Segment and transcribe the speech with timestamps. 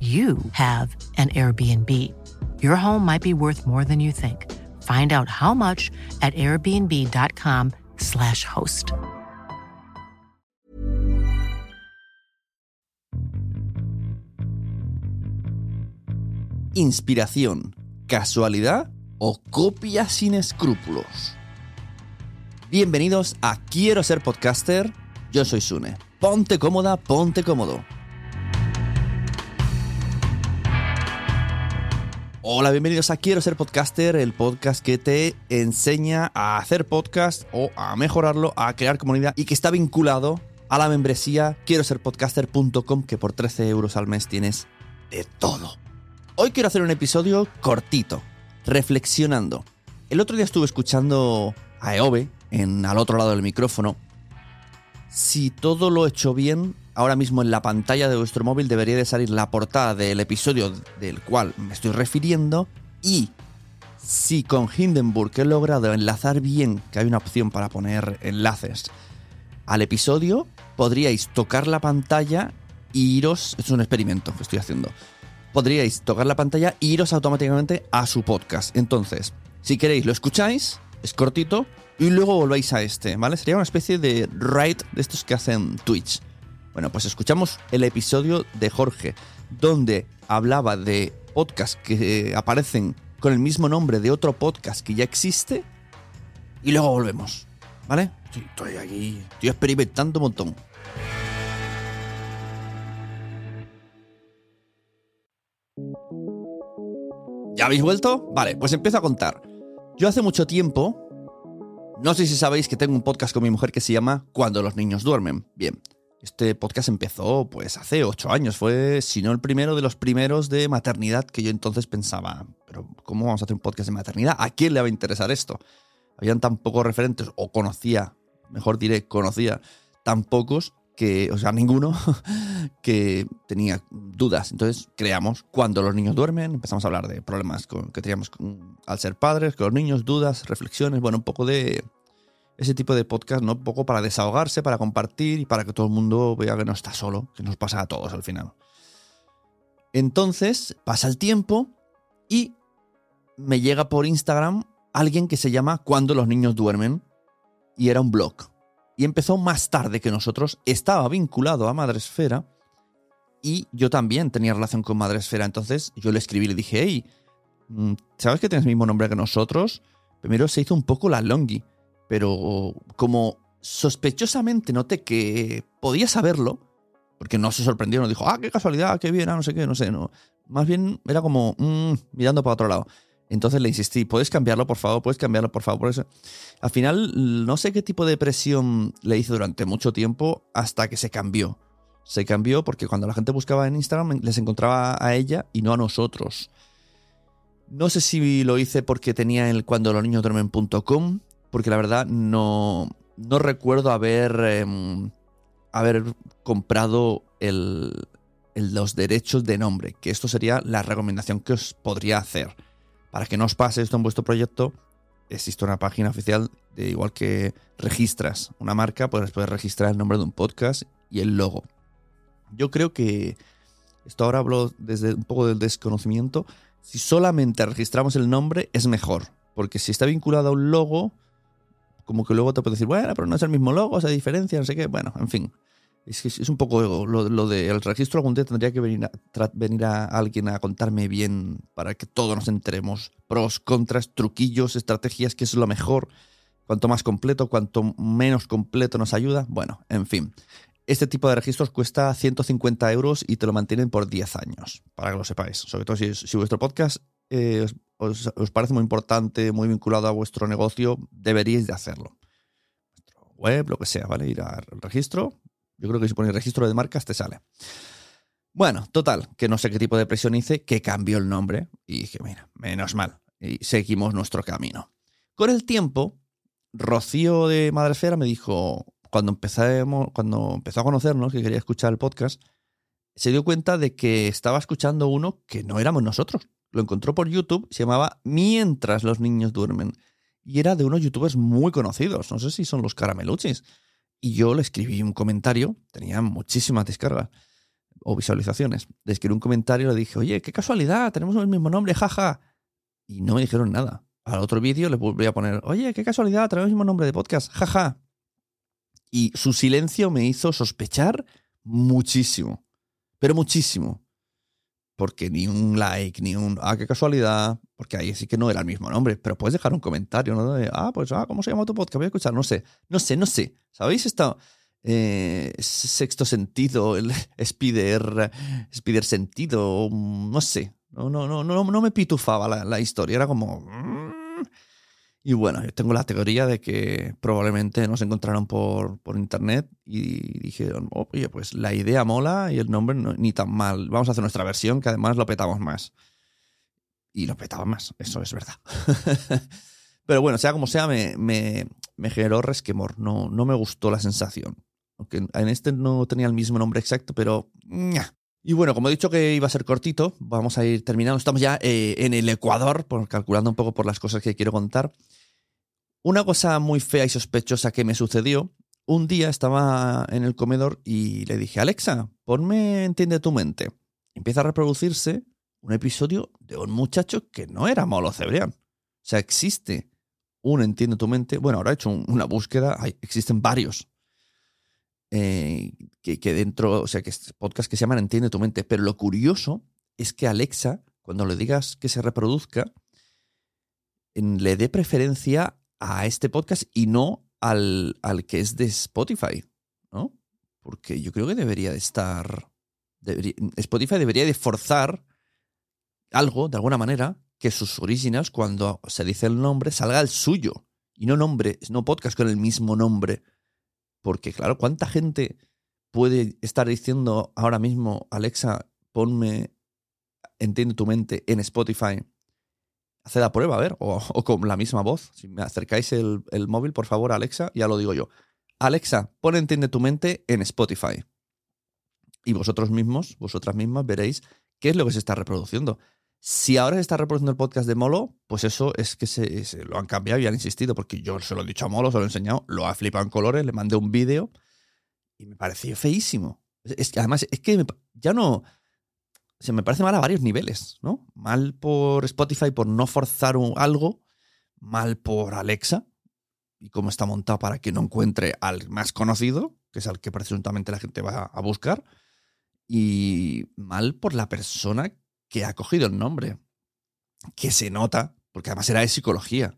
[0.00, 1.90] you have an Airbnb.
[2.62, 4.52] Your home might be worth more than you think.
[4.82, 5.90] Find out how much
[6.20, 8.92] at airbnb.com/slash host.
[16.74, 17.74] Inspiración,
[18.06, 21.34] casualidad o copia sin escrúpulos.
[22.70, 24.92] Bienvenidos a Quiero ser podcaster.
[25.32, 25.96] Yo soy Sune.
[26.20, 27.82] Ponte cómoda, ponte cómodo.
[32.48, 37.72] Hola, bienvenidos a Quiero ser podcaster, el podcast que te enseña a hacer podcast o
[37.74, 43.02] a mejorarlo, a crear comunidad y que está vinculado a la membresía quiero ser podcaster.com
[43.02, 44.68] que por 13 euros al mes tienes
[45.10, 45.74] de todo.
[46.36, 48.22] Hoy quiero hacer un episodio cortito,
[48.64, 49.64] reflexionando.
[50.08, 53.96] El otro día estuve escuchando a Eove en al otro lado del micrófono.
[55.08, 58.96] Si todo lo he hecho bien, ahora mismo en la pantalla de vuestro móvil debería
[58.96, 62.66] de salir la portada del episodio del cual me estoy refiriendo
[63.02, 63.28] y
[64.02, 68.84] si con Hindenburg he logrado enlazar bien, que hay una opción para poner enlaces
[69.66, 70.46] al episodio,
[70.76, 72.52] podríais tocar la pantalla
[72.94, 74.90] e iros, es un experimento que estoy haciendo,
[75.52, 78.74] podríais tocar la pantalla e iros automáticamente a su podcast.
[78.74, 81.66] Entonces, si queréis lo escucháis, es cortito,
[81.98, 83.36] y luego volvéis a este, ¿vale?
[83.36, 86.20] Sería una especie de ride de estos que hacen Twitch.
[86.76, 89.14] Bueno, pues escuchamos el episodio de Jorge,
[89.48, 95.02] donde hablaba de podcasts que aparecen con el mismo nombre de otro podcast que ya
[95.02, 95.64] existe,
[96.62, 97.46] y luego volvemos,
[97.88, 98.10] ¿vale?
[98.26, 100.54] Estoy aquí, estoy experimentando un montón.
[107.56, 108.34] ¿Ya habéis vuelto?
[108.34, 109.40] Vale, pues empiezo a contar.
[109.96, 111.08] Yo hace mucho tiempo,
[112.02, 114.62] no sé si sabéis que tengo un podcast con mi mujer que se llama Cuando
[114.62, 115.46] los niños duermen.
[115.54, 115.80] Bien,
[116.26, 120.48] este podcast empezó pues hace ocho años, fue si no el primero de los primeros
[120.48, 124.34] de maternidad que yo entonces pensaba, pero ¿cómo vamos a hacer un podcast de maternidad?
[124.38, 125.58] ¿A quién le va a interesar esto?
[126.18, 128.14] Habían tan pocos referentes, o conocía,
[128.50, 129.60] mejor diré, conocía
[130.02, 131.96] tan pocos que, o sea, ninguno,
[132.82, 134.50] que tenía dudas.
[134.50, 138.32] Entonces creamos cuando los niños duermen, empezamos a hablar de problemas que teníamos
[138.86, 141.84] al ser padres, con los niños, dudas, reflexiones, bueno, un poco de
[142.56, 143.52] ese tipo de podcast, ¿no?
[143.52, 146.72] Un poco para desahogarse, para compartir y para que todo el mundo vea que no
[146.72, 148.52] está solo, que nos pasa a todos al final.
[149.92, 151.68] Entonces, pasa el tiempo
[152.28, 152.54] y
[153.36, 157.02] me llega por Instagram alguien que se llama Cuando los niños duermen
[157.76, 158.34] y era un blog
[158.96, 162.46] y empezó más tarde que nosotros, estaba vinculado a Madresfera
[163.42, 165.44] y yo también tenía relación con Madresfera.
[165.44, 167.04] Entonces yo le escribí y le dije, hey,
[167.68, 169.82] mm, ¿sabes que tienes el mismo nombre que nosotros?
[170.20, 171.62] Primero se hizo un poco la longi,
[172.08, 176.60] pero como sospechosamente noté que podía saberlo,
[177.18, 179.66] porque no se sorprendió, no dijo, ah, qué casualidad, qué bien, ah, no sé qué,
[179.66, 180.10] no sé, no.
[180.48, 182.86] Más bien era como mm, mirando para otro lado.
[183.28, 185.02] Entonces le insistí, ¿puedes cambiarlo, por favor?
[185.02, 185.80] ¿Puedes cambiarlo, por favor?
[185.80, 186.06] Por eso.
[186.60, 190.96] Al final, no sé qué tipo de presión le hice durante mucho tiempo hasta que
[190.96, 191.58] se cambió.
[192.04, 195.72] Se cambió porque cuando la gente buscaba en Instagram les encontraba a ella y no
[195.72, 196.50] a nosotros.
[197.68, 201.18] No sé si lo hice porque tenía el cuando los niños duermen.com,
[201.50, 205.10] porque la verdad no, no recuerdo haber, em,
[205.72, 206.04] haber
[206.42, 208.08] comprado el,
[208.54, 212.56] los derechos de nombre, que esto sería la recomendación que os podría hacer.
[213.10, 214.72] Para que no os pase esto en vuestro proyecto,
[215.28, 220.18] existe una página oficial de igual que registras una marca, pues puedes registrar el nombre
[220.18, 221.64] de un podcast y el logo.
[222.52, 223.36] Yo creo que
[224.04, 226.46] esto ahora hablo desde un poco del desconocimiento.
[226.80, 231.12] Si solamente registramos el nombre es mejor, porque si está vinculado a un logo,
[232.06, 234.58] como que luego te puede decir, bueno, pero no es el mismo logo, se diferencia,
[234.58, 234.86] no sé qué.
[234.86, 235.52] Bueno, en fin.
[236.06, 239.10] Es, un poco lo, lo del registro algún día tendría que venir a,
[239.54, 243.10] venir a alguien a contarme bien para que todos nos enteremos.
[243.26, 246.06] Pros, contras, truquillos, estrategias, qué es lo mejor.
[246.64, 249.46] Cuanto más completo, cuanto menos completo nos ayuda.
[249.48, 250.32] Bueno, en fin.
[250.86, 255.10] Este tipo de registros cuesta 150 euros y te lo mantienen por 10 años, para
[255.10, 255.56] que lo sepáis.
[255.56, 256.98] Sobre todo si, si vuestro podcast
[257.30, 257.66] eh,
[257.98, 262.16] os, parece muy importante, muy vinculado a vuestro negocio, deberíais de hacerlo.
[262.94, 264.28] Vuestro web, lo que sea, ¿vale?
[264.28, 265.40] Ir al registro.
[265.78, 267.40] Yo creo que si ponéis registro de marcas te sale.
[268.52, 272.00] Bueno, total, que no sé qué tipo de presión hice, que cambió el nombre y
[272.00, 273.20] dije, mira, menos mal.
[273.38, 274.92] Y seguimos nuestro camino.
[275.34, 276.18] Con el tiempo,
[276.72, 281.98] Rocío de Madrefera me dijo, cuando, empezamos, cuando empezó a conocernos, que quería escuchar el
[281.98, 282.42] podcast,
[283.14, 287.28] se dio cuenta de que estaba escuchando uno que no éramos nosotros lo encontró por
[287.28, 289.92] YouTube, se llamaba Mientras los niños duermen.
[290.44, 293.64] Y era de unos youtubers muy conocidos, no sé si son los carameluchis.
[294.20, 297.30] Y yo le escribí un comentario, tenía muchísimas descargas
[298.04, 298.86] o visualizaciones.
[299.04, 302.40] Le escribí un comentario y le dije, oye, qué casualidad, tenemos el mismo nombre, jaja.
[303.06, 304.04] Y no me dijeron nada.
[304.24, 307.12] Al otro vídeo le volví a poner, oye, qué casualidad, tenemos el mismo nombre de
[307.12, 307.98] podcast, jaja.
[309.10, 311.24] Y su silencio me hizo sospechar
[311.64, 312.64] muchísimo,
[313.18, 314.05] pero muchísimo
[314.96, 318.60] porque ni un like, ni un, ah, qué casualidad, porque ahí sí que no era
[318.60, 320.54] el mismo nombre, pero puedes dejar un comentario, ¿no?
[320.72, 321.96] Ah, pues, ah, ¿cómo se llama tu podcast?
[321.96, 323.56] Voy a escuchar, no sé, no sé, no sé.
[323.72, 324.36] ¿Sabéis esta
[324.82, 328.30] eh, sexto sentido, el spider,
[328.72, 329.88] spider sentido?
[329.90, 333.66] No sé, no, no, no, no, no me pitufaba la, la historia, era como...
[335.28, 340.38] Y bueno, yo tengo la teoría de que probablemente nos encontraron por, por internet y
[340.38, 343.88] dijeron, oye, pues la idea mola y el nombre no, ni tan mal.
[343.88, 345.92] Vamos a hacer nuestra versión que además lo petamos más.
[347.12, 348.54] Y lo petaba más, eso es verdad.
[350.06, 352.96] Pero bueno, sea como sea, me, me, me, generó resquemor.
[352.96, 354.62] No, no me gustó la sensación.
[354.96, 357.50] Aunque en este no tenía el mismo nombre exacto, pero...
[358.44, 361.18] Y bueno, como he dicho que iba a ser cortito, vamos a ir terminando.
[361.18, 364.52] Estamos ya eh, en el Ecuador, por, calculando un poco por las cosas que quiero
[364.52, 364.92] contar.
[366.02, 368.54] Una cosa muy fea y sospechosa que me sucedió,
[368.86, 373.70] un día estaba en el comedor y le dije, Alexa, ponme Entiende tu mente.
[374.14, 375.24] Empieza a reproducirse
[375.60, 378.50] un episodio de un muchacho que no era Molo Cebrián.
[378.50, 379.90] O sea, existe
[380.42, 381.38] un Entiende tu mente.
[381.38, 383.88] Bueno, ahora he hecho una búsqueda, existen varios.
[385.10, 385.72] Eh,
[386.02, 388.62] que, dentro, o sea, que podcast que se llaman Entiende tu mente.
[388.62, 389.64] Pero lo curioso
[389.96, 392.72] es que Alexa, cuando le digas que se reproduzca,
[394.14, 399.44] le dé preferencia a este podcast y no al, al que es de Spotify,
[399.92, 400.12] ¿no?
[400.60, 402.50] Porque yo creo que debería de estar...
[403.56, 405.04] Spotify debería de forzar
[406.10, 410.66] algo, de alguna manera, que sus originals, cuando se dice el nombre, salga el suyo.
[410.94, 413.22] Y no nombre, no podcast con el mismo nombre.
[414.02, 415.36] Porque, claro, ¿cuánta gente
[415.90, 419.52] puede estar diciendo ahora mismo, Alexa, ponme,
[420.38, 422.02] entiende tu mente en Spotify
[423.06, 425.12] Haced la prueba, a ver, o, con la misma voz.
[425.14, 428.08] Si me acercáis el, móvil, por favor, Alexa, ya lo digo yo.
[428.58, 431.04] Alexa, pon Entiende tu mente en Spotify.
[432.24, 434.22] Y vosotros mismos, vosotras mismas, veréis
[434.58, 435.78] qué es lo que se está reproduciendo.
[436.18, 439.78] Si ahora se está reproduciendo el podcast de Molo, pues eso es que se, lo
[439.78, 442.02] han cambiado y han insistido, porque yo se lo he dicho a Molo, se lo
[442.02, 444.32] he enseñado, lo ha flipado en colores, le mandé un vídeo
[445.16, 446.42] y me pareció feísimo.
[446.64, 448.42] Es que además, es que ya no,
[449.38, 451.06] se me parece mal a varios niveles, ¿no?
[451.14, 454.02] Mal por Spotify por no forzar algo,
[454.58, 455.86] mal por Alexa
[456.58, 460.10] y cómo está montado para que no encuentre al más conocido, que es al que
[460.10, 461.84] presuntamente la gente va a buscar,
[462.68, 464.92] Y mal por la persona
[465.28, 466.38] que ha cogido el nombre.
[467.36, 469.56] Que se nota, porque además era de psicología.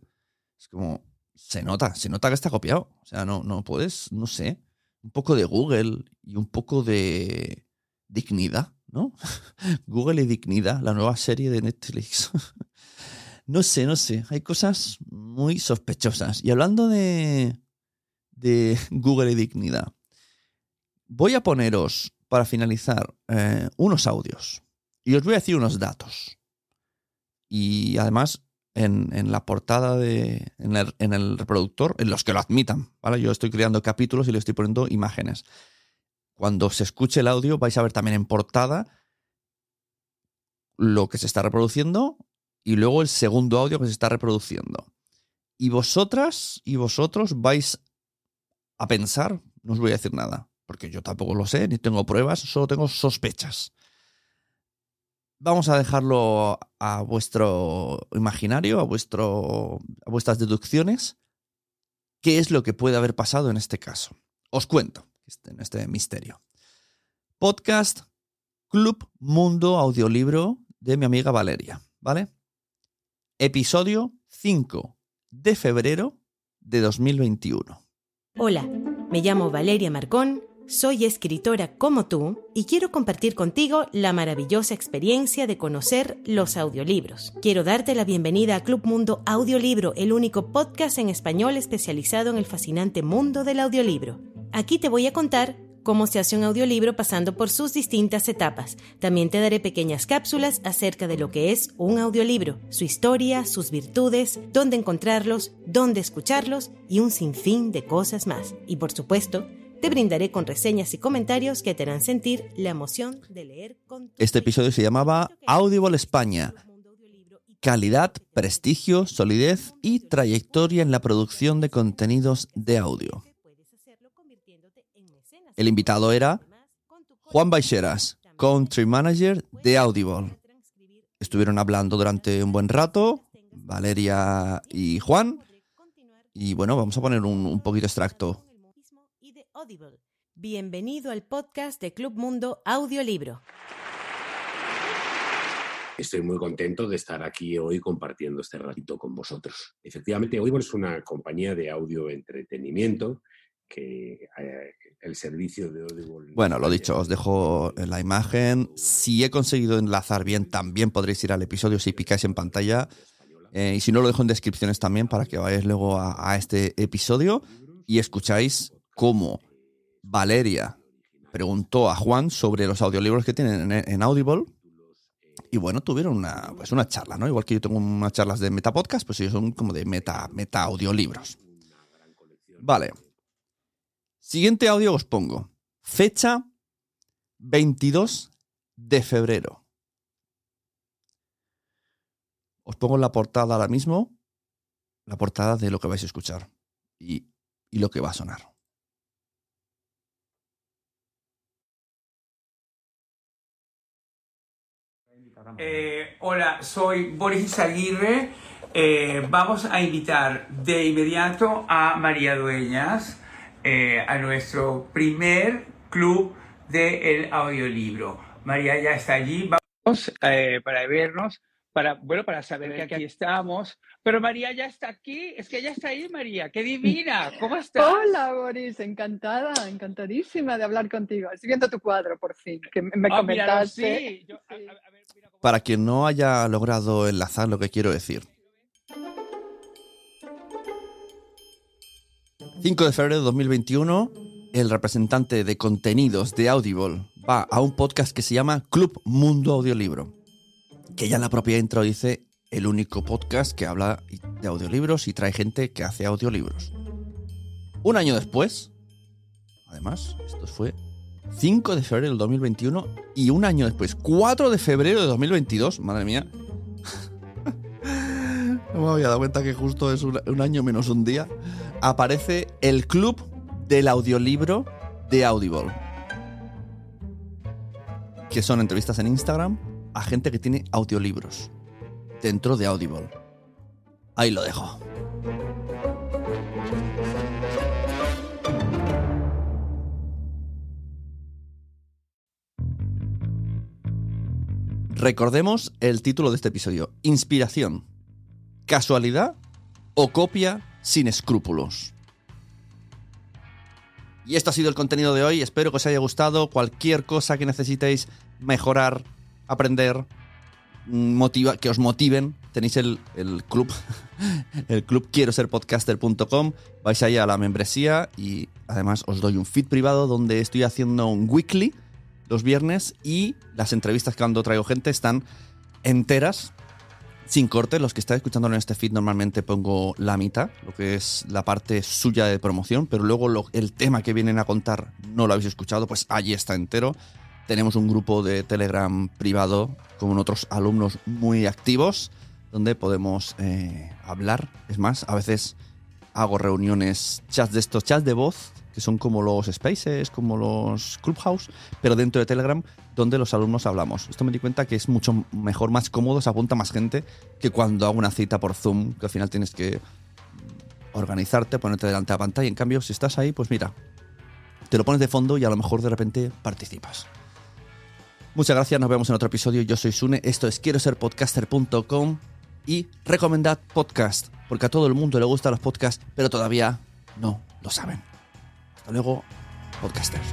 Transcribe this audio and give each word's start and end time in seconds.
Es 0.59 0.69
como, 0.69 1.03
se 1.35 1.63
nota, 1.63 1.95
se 1.95 2.11
nota 2.11 2.29
que 2.29 2.35
está 2.35 2.51
copiado. 2.51 2.91
O 3.01 3.07
sea, 3.07 3.25
no, 3.25 3.43
no 3.45 3.65
puedes, 3.65 4.13
no 4.13 4.27
sé, 4.27 4.61
un 5.03 5.11
poco 5.11 5.37
de 5.37 5.45
Google 5.45 6.05
y 6.23 6.37
un 6.37 6.47
poco 6.47 6.83
de 6.83 7.67
dignidad, 8.09 8.75
¿no? 8.89 9.13
Google 9.87 10.23
y 10.23 10.27
dignidad, 10.27 10.81
la 10.83 10.95
nueva 10.95 11.17
serie 11.17 11.51
de 11.51 11.63
Netflix. 11.63 12.31
no 13.47 13.63
sé, 13.63 13.87
no 13.87 13.97
sé, 13.97 14.25
hay 14.31 14.41
cosas 14.41 14.99
muy 15.11 15.59
sospechosas. 15.59 16.45
Y 16.45 16.51
hablando 16.51 16.89
de, 16.89 17.59
de 18.33 18.79
Google 18.91 19.33
y 19.33 19.35
dignidad, 19.35 19.93
voy 21.07 21.35
a 21.35 21.43
poneros 21.43 22.13
para 22.29 22.45
finalizar 22.45 23.15
eh, 23.29 23.69
unos 23.77 24.07
audios 24.07 24.63
y 25.05 25.15
os 25.15 25.23
voy 25.23 25.35
a 25.35 25.39
decir 25.39 25.57
unos 25.57 25.79
datos. 25.79 26.39
Y 27.49 27.97
además 27.97 28.43
en, 28.79 29.33
la 29.33 29.45
portada 29.45 29.97
de. 29.97 30.53
En 30.59 31.13
el, 31.13 31.39
reproductor, 31.39 31.97
en 31.99 32.11
los 32.11 32.25
que 32.25 32.33
lo 32.33 32.41
admitan. 32.41 32.93
¿vale? 33.03 33.21
Yo 33.21 33.31
estoy 33.31 33.51
creando 33.51 33.83
capítulos 33.83 34.29
y 34.29 34.33
le 34.33 34.39
estoy 34.39 34.55
poniendo 34.55 34.87
imágenes. 34.89 35.45
Cuando 36.39 36.71
se 36.71 36.85
escuche 36.85 37.19
el 37.19 37.27
audio, 37.27 37.59
vais 37.59 37.77
a 37.77 37.83
ver 37.83 37.93
también 37.93 38.15
en 38.15 38.25
portada 38.25 38.87
lo 40.77 41.09
que 41.09 41.19
se 41.19 41.27
está 41.27 41.43
reproduciendo 41.43 42.17
y 42.63 42.77
luego 42.77 43.03
el 43.03 43.09
segundo 43.09 43.59
audio 43.59 43.81
que 43.81 43.87
se 43.87 43.91
está 43.91 44.09
reproduciendo. 44.09 44.95
Y 45.59 45.71
vosotras 45.71 46.63
y 46.65 46.77
vosotros 46.77 47.41
vais 47.41 47.81
a 48.79 48.87
pensar, 48.87 49.43
no 49.63 49.73
os 49.73 49.81
voy 49.81 49.91
a 49.91 49.97
decir 49.97 50.15
nada, 50.15 50.49
porque 50.65 50.91
yo 50.91 51.03
tampoco 51.03 51.35
lo 51.35 51.45
sé, 51.45 51.67
ni 51.67 51.77
tengo 51.77 52.07
pruebas, 52.07 52.39
solo 52.39 52.69
tengo 52.69 52.87
sospechas 52.87 53.73
vamos 55.41 55.69
a 55.69 55.79
dejarlo 55.79 56.59
a 56.79 57.03
vuestro 57.03 58.09
imaginario, 58.13 58.81
a, 58.81 58.83
vuestro, 58.83 59.79
a 60.05 60.11
vuestras 60.11 60.41
deducciones. 60.41 61.17
¿Qué 62.21 62.39
es 62.39 62.51
lo 62.51 62.63
que 62.63 62.75
puede 62.75 62.97
haber 62.97 63.15
pasado 63.15 63.49
en 63.51 63.57
este 63.57 63.79
caso? 63.79 64.17
Os 64.51 64.67
cuento 64.67 65.08
este, 65.29 65.55
este 65.59 65.87
misterio. 65.87 66.41
Podcast 67.39 68.01
Club 68.69 69.09
Mundo 69.21 69.79
Audiolibro 69.79 70.59
de 70.81 70.97
mi 70.97 71.05
amiga 71.05 71.31
Valeria, 71.31 71.81
¿vale? 72.01 72.29
Episodio 73.39 74.13
5 74.29 74.97
de 75.31 75.55
febrero 75.55 76.19
de 76.61 76.81
2021. 76.81 77.81
Hola, 78.39 78.63
me 79.11 79.21
llamo 79.21 79.51
Valeria 79.51 79.91
Marcón 79.91 80.43
soy 80.69 81.07
escritora 81.07 81.79
como 81.79 82.09
tú 82.09 82.43
y 82.53 82.65
quiero 82.65 82.93
compartir 82.93 83.35
contigo 83.35 83.87
la 83.91 84.13
maravillosa 84.13 84.75
experiencia 84.75 85.47
de 85.47 85.57
conocer 85.57 86.19
los 86.27 86.59
audiolibros. 86.59 87.33
Quiero 87.41 87.65
darte 87.65 87.95
la 87.95 88.05
bienvenida 88.05 88.57
a 88.57 88.61
Club 88.63 88.83
Mundo 88.85 89.23
Audiolibro, 89.25 89.95
el 89.97 90.13
único 90.13 90.53
podcast 90.53 90.99
en 90.99 91.09
español 91.09 91.57
especializado 91.57 92.29
en 92.29 92.37
el 92.37 92.45
fascinante 92.45 93.03
mundo 93.03 93.45
del 93.45 93.61
audiolibro. 93.61 94.21
Aquí 94.53 94.79
te 94.79 94.89
voy 94.89 95.07
a 95.07 95.13
contar 95.13 95.57
cómo 95.83 96.07
se 96.07 96.19
hace 96.19 96.37
un 96.37 96.45
audiolibro 96.45 96.97
pasando 96.97 97.35
por 97.35 97.49
sus 97.49 97.73
distintas 97.73 98.29
etapas. 98.29 98.77
También 98.99 99.31
te 99.31 99.41
daré 99.41 99.61
pequeñas 99.61 100.07
cápsulas 100.07 100.61
acerca 100.65 101.09
de 101.09 101.17
lo 101.17 101.31
que 101.31 101.51
es 101.53 101.71
un 101.77 101.99
audiolibro, 101.99 102.59
su 102.69 102.85
historia, 102.85 103.47
sus 103.47 103.71
virtudes, 103.71 104.39
dónde 104.53 104.77
encontrarlos, 104.77 105.53
dónde 105.67 106.01
escucharlos 106.01 106.71
y 106.89 107.01
un 107.01 107.11
sinfín 107.11 107.73
de 107.73 107.87
cosas 107.87 108.27
más. 108.27 108.55
Y 108.67 108.77
por 108.77 108.93
supuesto, 108.93 109.47
te 109.81 109.91
brindaré 109.91 110.31
con 110.31 110.45
reseñas 110.45 110.93
y 110.93 110.99
comentarios 110.99 111.63
que 111.63 111.75
te 111.75 111.85
harán 111.85 112.03
sentir 112.03 112.51
la 112.57 112.71
emoción 112.71 113.21
de 113.29 113.45
leer 113.45 113.79
con 113.87 114.13
Este 114.19 114.41
episodio 114.41 114.73
se 114.73 114.83
llamaba 114.83 115.31
Audible 115.47 115.97
España. 115.97 116.53
Calidad, 117.61 118.13
prestigio, 118.35 119.07
solidez 119.07 119.75
y 119.83 120.01
trayectoria 120.01 120.83
en 120.83 120.91
la 120.91 121.01
producción 121.01 121.61
de 121.61 121.71
contenidos 121.71 122.49
de 122.55 122.79
audio. 122.79 123.28
El 125.59 125.67
invitado 125.67 126.13
era 126.13 126.41
Juan 127.25 127.51
Baixeras, 127.51 128.17
Country 128.39 128.87
Manager 128.87 129.45
de 129.51 129.77
Audible. 129.77 130.39
Estuvieron 131.19 131.59
hablando 131.59 131.97
durante 131.97 132.45
un 132.45 132.53
buen 132.53 132.69
rato, 132.69 133.25
Valeria 133.51 134.63
y 134.69 135.01
Juan. 135.01 135.41
Y 136.33 136.55
bueno, 136.55 136.77
vamos 136.77 136.97
a 136.97 137.01
poner 137.01 137.23
un, 137.23 137.45
un 137.45 137.61
poquito 137.61 137.87
extracto. 137.87 138.45
Bienvenido 140.37 141.11
al 141.11 141.25
podcast 141.25 141.83
de 141.83 141.93
Club 141.93 142.15
Mundo 142.15 142.63
Audiolibro. 142.65 143.43
Estoy 145.99 146.23
muy 146.23 146.37
contento 146.37 146.87
de 146.89 146.95
estar 146.95 147.21
aquí 147.25 147.59
hoy 147.59 147.81
compartiendo 147.81 148.43
este 148.43 148.59
ratito 148.59 148.97
con 148.97 149.13
vosotros. 149.13 149.75
Efectivamente, 149.83 150.39
Audible 150.39 150.61
es 150.61 150.73
una 150.73 151.03
compañía 151.03 151.57
de 151.57 151.69
audio 151.69 152.09
entretenimiento 152.09 153.23
que 153.69 154.29
eh, 154.39 154.73
el 155.01 155.15
servicio 155.15 155.71
de 155.71 155.83
Audible... 155.83 156.33
Bueno, 156.35 156.59
lo 156.59 156.71
dicho, 156.71 156.99
os 156.99 157.09
dejo 157.09 157.73
en 157.77 157.91
la 157.91 158.01
imagen. 158.01 158.71
Si 158.77 159.23
he 159.23 159.31
conseguido 159.31 159.79
enlazar 159.79 160.25
bien, 160.25 160.49
también 160.49 160.91
podréis 160.91 161.23
ir 161.25 161.33
al 161.33 161.43
episodio 161.43 161.79
si 161.79 161.93
picáis 161.93 162.25
en 162.25 162.35
pantalla. 162.35 162.89
Eh, 163.53 163.75
y 163.77 163.81
si 163.81 163.93
no, 163.93 164.01
lo 164.01 164.09
dejo 164.09 164.23
en 164.23 164.29
descripciones 164.29 164.79
también 164.79 165.09
para 165.09 165.27
que 165.27 165.39
vayáis 165.39 165.65
luego 165.65 165.99
a, 165.99 166.33
a 166.33 166.37
este 166.37 166.81
episodio 166.83 167.43
y 167.87 167.99
escucháis 167.99 168.73
cómo 168.95 169.41
Valeria 170.03 170.79
preguntó 171.33 171.91
a 171.91 171.97
Juan 171.97 172.31
sobre 172.31 172.67
los 172.67 172.83
audiolibros 172.83 173.25
que 173.25 173.35
tienen 173.35 173.71
en, 173.71 174.03
Audible. 174.03 174.45
Y 175.51 175.57
bueno, 175.57 175.81
tuvieron 175.81 176.17
una, 176.17 176.53
pues 176.57 176.73
una 176.73 176.89
charla, 176.89 177.17
¿no? 177.17 177.27
Igual 177.27 177.45
que 177.45 177.55
yo 177.55 177.61
tengo 177.61 177.77
unas 177.77 178.13
charlas 178.13 178.41
de 178.41 178.51
metapodcast, 178.51 179.07
pues 179.07 179.21
ellos 179.21 179.33
son 179.33 179.53
como 179.53 179.73
de 179.73 179.85
meta, 179.85 180.29
meta 180.33 180.65
audiolibros. 180.65 181.39
Vale. 182.61 182.91
Siguiente 184.29 184.69
audio 184.69 184.93
os 184.93 185.09
pongo. 185.09 185.49
Fecha 185.81 186.45
22 187.39 188.29
de 188.77 189.01
febrero. 189.01 189.65
Os 192.63 192.77
pongo 192.77 192.99
la 192.99 193.11
portada 193.11 193.55
ahora 193.55 193.73
mismo, 193.73 194.13
la 195.07 195.17
portada 195.17 195.57
de 195.57 195.71
lo 195.71 195.81
que 195.81 195.89
vais 195.89 196.03
a 196.03 196.11
escuchar 196.13 196.51
y 197.01 197.25
lo 197.73 197.89
que 197.89 198.03
va 198.05 198.11
a 198.11 198.13
sonar. 198.21 198.53
Eh, 205.57 206.19
hola, 206.21 206.63
soy 206.63 207.17
Boris 207.17 207.59
Aguirre. 207.59 208.35
Eh, 208.75 209.27
vamos 209.31 209.65
a 209.65 209.81
invitar 209.81 210.51
de 210.51 210.85
inmediato 210.85 211.65
a 211.67 211.97
María 211.97 212.37
Dueñas 212.37 213.25
eh, 213.71 214.01
a 214.01 214.17
nuestro 214.17 214.89
primer 214.95 215.67
club 215.91 216.35
del 216.71 217.31
audiolibro. 217.31 218.19
María 218.45 218.81
ya 218.81 218.93
está 218.93 219.13
allí. 219.13 219.51
Vamos 219.85 220.11
para 220.65 220.87
vernos, 220.87 221.43
para, 221.75 221.93
bueno, 221.93 222.25
para 222.25 222.43
saber 222.43 222.75
que 222.75 222.95
aquí 222.95 223.05
estamos. 223.05 223.79
Pero 224.03 224.23
María 224.23 224.53
ya 224.53 224.65
está 224.65 224.89
aquí, 224.89 225.35
es 225.37 225.51
que 225.51 225.59
ella 225.59 225.73
está 225.73 225.89
ahí, 225.89 226.09
María, 226.09 226.49
qué 226.49 226.63
divina, 226.63 227.31
¿cómo 227.39 227.57
estás? 227.57 227.85
Hola, 227.85 228.33
Boris, 228.33 228.81
encantada, 228.81 229.53
encantadísima 229.69 230.57
de 230.57 230.65
hablar 230.65 230.89
contigo. 230.89 231.31
Estoy 231.31 231.49
viendo 231.49 231.69
tu 231.69 231.79
cuadro, 231.79 232.19
por 232.19 232.35
fin, 232.37 232.63
que 232.73 232.81
me 232.81 233.09
ah, 233.13 233.19
comentaste. 233.19 234.25
Para 235.43 235.61
quien 235.61 235.85
no 235.85 236.07
haya 236.07 236.49
logrado 236.49 237.07
enlazar 237.07 237.51
lo 237.51 237.59
que 237.59 237.69
quiero 237.69 237.93
decir. 237.93 238.23
5 242.61 242.85
de 242.85 242.93
febrero 242.93 243.19
de 243.19 243.25
2021, 243.25 244.13
el 244.53 244.69
representante 244.69 245.45
de 245.45 245.57
contenidos 245.57 246.35
de 246.35 246.49
Audible 246.49 247.09
va 247.29 247.43
a 247.43 247.61
un 247.61 247.77
podcast 247.77 248.13
que 248.13 248.23
se 248.23 248.35
llama 248.35 248.67
Club 248.69 249.01
Mundo 249.05 249.53
Audiolibro, 249.53 250.13
que 250.97 251.09
ya 251.09 251.17
en 251.17 251.23
la 251.23 251.31
propia 251.31 251.57
intro 251.57 251.83
dice 251.83 252.27
el 252.51 252.67
único 252.67 253.05
podcast 253.05 253.53
que 253.53 253.67
habla 253.67 254.03
de 254.43 254.49
audiolibros 254.49 255.07
y 255.07 255.13
trae 255.13 255.33
gente 255.33 255.71
que 255.71 255.85
hace 255.85 256.05
audiolibros. 256.05 256.73
Un 257.85 257.97
año 257.97 258.17
después, 258.17 258.73
además, 259.69 260.17
esto 260.27 260.49
fue 260.49 260.75
5 261.37 261.77
de 261.77 261.83
febrero 261.83 262.09
del 262.09 262.19
2021 262.19 262.87
y 263.15 263.31
un 263.31 263.45
año 263.45 263.67
después, 263.67 263.95
4 263.95 264.51
de 264.51 264.59
febrero 264.59 265.01
de 265.01 265.07
2022, 265.07 265.79
madre 265.79 266.05
mía. 266.05 266.27
no 268.75 268.81
me 268.81 268.89
había 268.89 269.07
dado 269.07 269.19
cuenta 269.19 269.45
que 269.45 269.55
justo 269.55 269.93
es 269.93 270.03
un, 270.03 270.41
año 270.41 270.65
menos 270.65 270.89
un 270.89 271.05
día. 271.05 271.29
Aparece 271.81 272.49
el 272.61 272.89
club 272.89 273.23
del 273.69 273.87
audiolibro 273.87 274.65
de 275.11 275.25
Audible. 275.25 275.73
Que 278.31 278.43
son 278.43 278.61
entrevistas 278.61 278.99
en 278.99 279.07
Instagram 279.07 279.59
a 279.95 280.03
gente 280.03 280.33
que 280.33 280.41
tiene 280.41 280.65
audiolibros 280.73 281.51
dentro 282.21 282.57
de 282.57 282.67
Audible. 282.67 283.09
Ahí 284.17 284.33
lo 284.33 284.43
dejo. 284.43 284.81
Recordemos 294.91 295.73
el 295.79 296.03
título 296.03 296.31
de 296.31 296.37
este 296.37 296.49
episodio. 296.49 296.91
Inspiración. 297.03 297.85
¿Casualidad 298.67 299.37
o 299.95 300.09
copia 300.09 300.68
sin 300.89 301.07
escrúpulos? 301.07 301.93
Y 304.25 304.37
esto 304.37 304.51
ha 304.51 304.53
sido 304.55 304.71
el 304.71 304.75
contenido 304.75 305.15
de 305.15 305.23
hoy. 305.23 305.43
Espero 305.43 305.71
que 305.71 305.77
os 305.77 305.87
haya 305.87 305.99
gustado. 305.99 306.49
Cualquier 306.49 307.05
cosa 307.05 307.37
que 307.37 307.47
necesitéis 307.47 308.09
mejorar, 308.41 309.03
aprender, 309.47 310.05
motiva, 310.87 311.57
que 311.57 311.69
os 311.69 311.79
motiven, 311.79 312.35
tenéis 312.53 312.79
el, 312.79 312.99
el 313.17 313.45
club, 313.45 313.71
el 314.69 314.83
club 314.85 315.09
quiero 315.11 315.33
ser 315.33 315.49
podcaster.com. 315.49 316.53
Vais 316.83 317.03
ahí 317.03 317.19
a 317.19 317.27
la 317.27 317.37
membresía 317.37 318.09
y 318.17 318.49
además 318.67 319.05
os 319.07 319.21
doy 319.21 319.37
un 319.37 319.45
feed 319.45 319.67
privado 319.67 320.07
donde 320.07 320.41
estoy 320.41 320.63
haciendo 320.63 321.07
un 321.07 321.27
weekly 321.29 321.75
los 322.29 322.43
viernes 322.43 322.95
y 323.03 323.35
las 323.57 323.73
entrevistas 323.73 324.15
que 324.15 324.19
cuando 324.19 324.43
traigo 324.43 324.65
gente 324.65 324.91
están 324.91 325.25
enteras 325.83 326.53
sin 327.29 327.47
corte, 327.47 327.79
los 327.79 327.95
que 327.95 328.01
estáis 328.01 328.19
escuchando 328.19 328.49
en 328.49 328.55
este 328.55 328.75
feed 328.75 328.93
normalmente 328.93 329.43
pongo 329.43 329.95
la 329.99 330.17
mitad, 330.17 330.51
lo 330.65 330.75
que 330.75 330.95
es 330.95 331.25
la 331.29 331.45
parte 331.45 331.83
suya 331.83 332.25
de 332.25 332.39
promoción, 332.39 332.87
pero 332.87 333.05
luego 333.05 333.29
el 333.53 333.73
tema 333.73 334.03
que 334.03 334.15
vienen 334.15 334.39
a 334.39 334.45
contar 334.45 334.93
no 335.15 335.27
lo 335.27 335.35
habéis 335.35 335.47
escuchado, 335.47 335.87
pues 335.87 336.07
allí 336.09 336.33
está 336.33 336.55
entero. 336.55 336.97
Tenemos 337.47 337.77
un 337.77 337.87
grupo 337.87 338.23
de 338.23 338.43
Telegram 338.43 339.09
privado 339.09 339.77
con 339.99 340.19
otros 340.19 340.47
alumnos 340.51 340.99
muy 341.05 341.47
activos 341.47 342.11
donde 342.51 342.75
podemos 342.75 343.35
eh, 343.39 343.93
hablar. 344.05 344.49
Es 344.69 344.79
más, 344.79 345.05
a 345.07 345.15
veces 345.15 345.57
hago 346.15 346.39
reuniones, 346.39 347.23
chats 347.29 347.53
de 347.53 347.61
estos, 347.61 347.85
chats 347.85 348.05
de 348.05 348.15
voz, 348.15 348.53
que 348.79 348.83
son 348.83 348.97
como 348.97 349.23
los 349.23 349.47
spaces, 349.47 350.09
como 350.09 350.37
los 350.37 350.99
clubhouse, 351.03 351.51
pero 351.83 351.97
dentro 351.97 352.21
de 352.21 352.27
Telegram, 352.27 352.63
donde 352.95 353.19
los 353.19 353.35
alumnos 353.35 353.67
hablamos. 353.67 354.09
Esto 354.09 354.23
me 354.23 354.31
di 354.31 354.39
cuenta 354.39 354.69
que 354.69 354.77
es 354.77 354.89
mucho 354.89 355.25
mejor, 355.33 355.73
más 355.73 355.91
cómodo, 355.91 356.21
se 356.21 356.31
apunta 356.31 356.55
más 356.55 356.71
gente 356.71 357.03
que 357.41 357.51
cuando 357.51 357.87
hago 357.87 357.99
una 357.99 358.13
cita 358.13 358.39
por 358.39 358.55
Zoom, 358.55 358.93
que 358.93 359.07
al 359.07 359.11
final 359.11 359.31
tienes 359.31 359.51
que 359.51 359.81
organizarte, 360.93 361.59
ponerte 361.59 361.89
delante 361.89 362.13
de 362.13 362.15
la 362.15 362.19
pantalla. 362.19 362.47
En 362.47 362.55
cambio, 362.55 362.81
si 362.81 362.93
estás 362.93 363.19
ahí, 363.19 363.33
pues 363.33 363.51
mira, 363.51 363.73
te 364.69 364.79
lo 364.79 364.85
pones 364.85 365.01
de 365.01 365.09
fondo 365.09 365.39
y 365.39 365.45
a 365.45 365.51
lo 365.51 365.57
mejor 365.57 365.83
de 365.83 365.89
repente 365.89 366.31
participas. 366.43 367.09
Muchas 368.37 368.55
gracias, 368.55 368.81
nos 368.81 368.89
vemos 368.89 369.09
en 369.09 369.17
otro 369.17 369.27
episodio. 369.27 369.63
Yo 369.63 369.77
soy 369.77 369.91
Sune, 369.91 370.21
esto 370.23 370.47
es 370.47 370.61
quiero 370.61 370.79
ser 370.79 370.97
podcaster.com 370.97 372.19
y 372.65 372.87
recomendad 373.05 373.59
podcast, 373.75 374.29
porque 374.49 374.67
a 374.67 374.69
todo 374.69 374.87
el 374.87 374.95
mundo 374.95 375.19
le 375.19 375.25
gustan 375.25 375.51
los 375.51 375.59
podcasts, 375.59 376.05
pero 376.15 376.31
todavía 376.31 376.79
no 377.21 377.41
lo 377.61 377.71
saben. 377.71 378.08
Hasta 378.89 379.03
luego, 379.03 379.23
podcasters. 379.83 380.33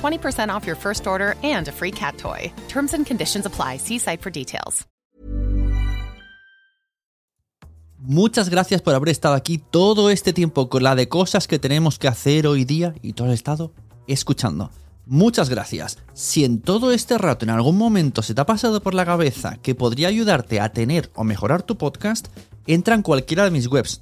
20% 0.01 0.49
off 0.49 0.67
your 0.67 0.75
first 0.75 1.07
order 1.07 1.35
and 1.43 1.67
a 1.67 1.71
free 1.71 1.91
cat 1.91 2.17
toy. 2.17 2.51
Terms 2.67 2.93
and 2.93 3.05
conditions 3.07 3.45
apply. 3.45 3.77
See 3.77 3.97
site 3.97 4.21
for 4.21 4.31
details. 4.31 4.85
Muchas 8.03 8.49
gracias 8.49 8.81
por 8.81 8.95
haber 8.95 9.09
estado 9.09 9.35
aquí 9.35 9.59
todo 9.59 10.09
este 10.09 10.33
tiempo 10.33 10.69
con 10.69 10.81
la 10.81 10.95
de 10.95 11.07
cosas 11.07 11.47
que 11.47 11.59
tenemos 11.59 11.99
que 11.99 12.07
hacer 12.07 12.47
hoy 12.47 12.65
día 12.65 12.95
y 13.03 13.13
todo 13.13 13.27
el 13.27 13.33
estado 13.35 13.73
escuchando. 14.07 14.71
Muchas 15.05 15.49
gracias. 15.49 15.99
Si 16.13 16.43
en 16.43 16.61
todo 16.61 16.91
este 16.91 17.19
rato 17.19 17.45
en 17.45 17.51
algún 17.51 17.77
momento 17.77 18.23
se 18.23 18.33
te 18.33 18.41
ha 18.41 18.45
pasado 18.47 18.81
por 18.81 18.95
la 18.95 19.05
cabeza 19.05 19.57
que 19.61 19.75
podría 19.75 20.07
ayudarte 20.07 20.59
a 20.59 20.71
tener 20.71 21.11
o 21.13 21.23
mejorar 21.23 21.61
tu 21.61 21.77
podcast, 21.77 22.29
entra 22.65 22.95
en 22.95 23.03
cualquiera 23.03 23.43
de 23.43 23.51
mis 23.51 23.67
webs. 23.67 24.01